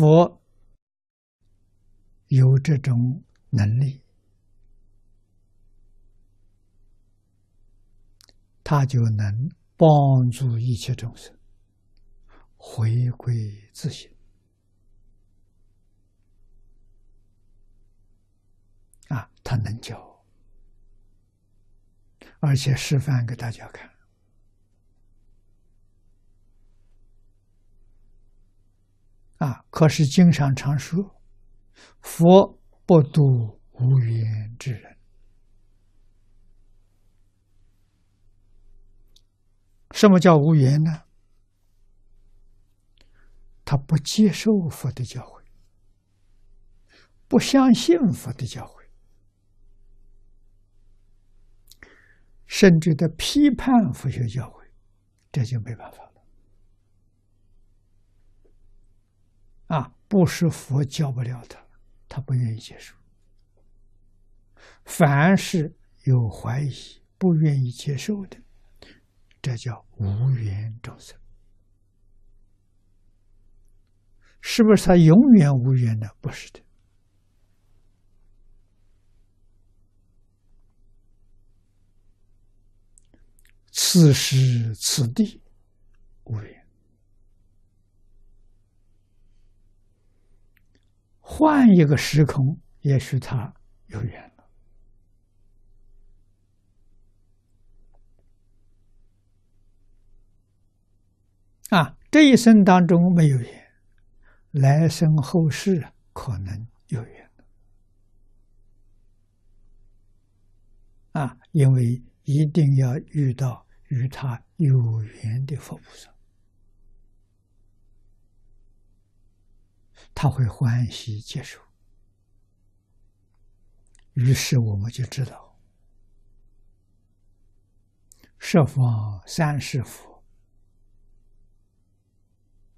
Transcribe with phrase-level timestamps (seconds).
[0.00, 0.42] 佛
[2.28, 4.00] 有这种能力，
[8.64, 11.36] 他就能帮助一切众生
[12.56, 13.34] 回归
[13.74, 14.10] 自信。
[19.08, 20.24] 啊，他能教，
[22.38, 23.99] 而且示范给大家看。
[29.40, 31.18] 啊，可是经常常说，
[32.02, 34.98] 佛不度无缘之人。
[39.92, 41.04] 什么叫无缘呢？
[43.64, 45.42] 他不接受佛的教诲，
[47.26, 48.80] 不相信佛的教诲。
[52.46, 54.68] 甚至的批判佛学教诲，
[55.32, 56.10] 这就没办法了。
[59.68, 61.64] 啊，不是佛教不了他，
[62.08, 62.96] 他不愿意接受。
[64.84, 65.72] 凡是
[66.02, 68.36] 有怀疑、不愿意接受的，
[69.40, 71.16] 这叫无缘众生。
[74.40, 76.08] 是不是他永远无缘呢？
[76.20, 76.60] 不是的。
[83.70, 85.40] 此时此地
[86.24, 86.59] 无缘，
[91.40, 93.50] 换一个时空，也许他
[93.86, 94.44] 有缘了。
[101.70, 103.72] 啊，这一生当中没有缘，
[104.50, 105.82] 来生后世
[106.12, 107.30] 可能有缘
[111.12, 113.66] 啊，因为一定要遇到。
[113.88, 116.08] 与他有缘的佛菩萨，
[120.22, 121.58] 他会欢喜接受。
[124.12, 125.58] 于是我们就知道，
[128.38, 130.22] 十方三世佛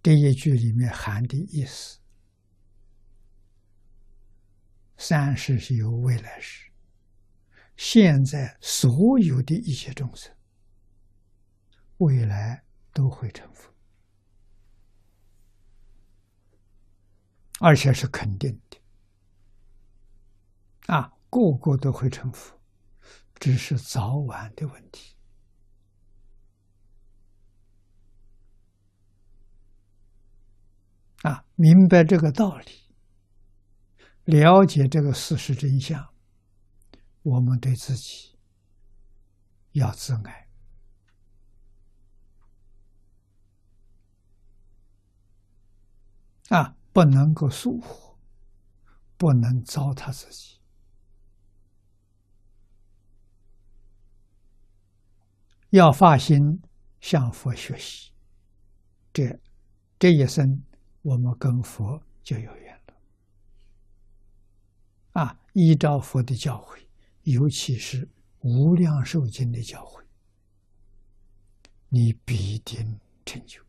[0.05, 1.99] 这一句里面含的意思：
[4.97, 6.71] 三世是有未来世，
[7.77, 10.33] 现在所有的一切众生。
[11.97, 13.72] 未来都会成佛，
[17.63, 18.79] 而且是肯定的。
[20.93, 22.61] 啊，个个都会成佛，
[23.37, 25.15] 只是早晚的问题。
[31.23, 32.73] 啊，明白这个道理，
[34.25, 36.13] 了解这个事实真相，
[37.23, 38.37] 我们对自己
[39.71, 40.49] 要自爱。
[46.49, 48.17] 啊，不能够疏忽，
[49.17, 50.59] 不能糟蹋自己，
[55.71, 56.61] 要发心
[57.01, 58.13] 向佛学习。
[59.13, 59.41] 这
[59.99, 60.63] 这一生，
[61.03, 62.95] 我们跟佛就有缘了。
[65.13, 66.87] 啊，依照佛的教诲，
[67.23, 68.07] 尤其是
[68.41, 70.05] 《无量寿经》的教诲，
[71.89, 73.63] 你必定成就。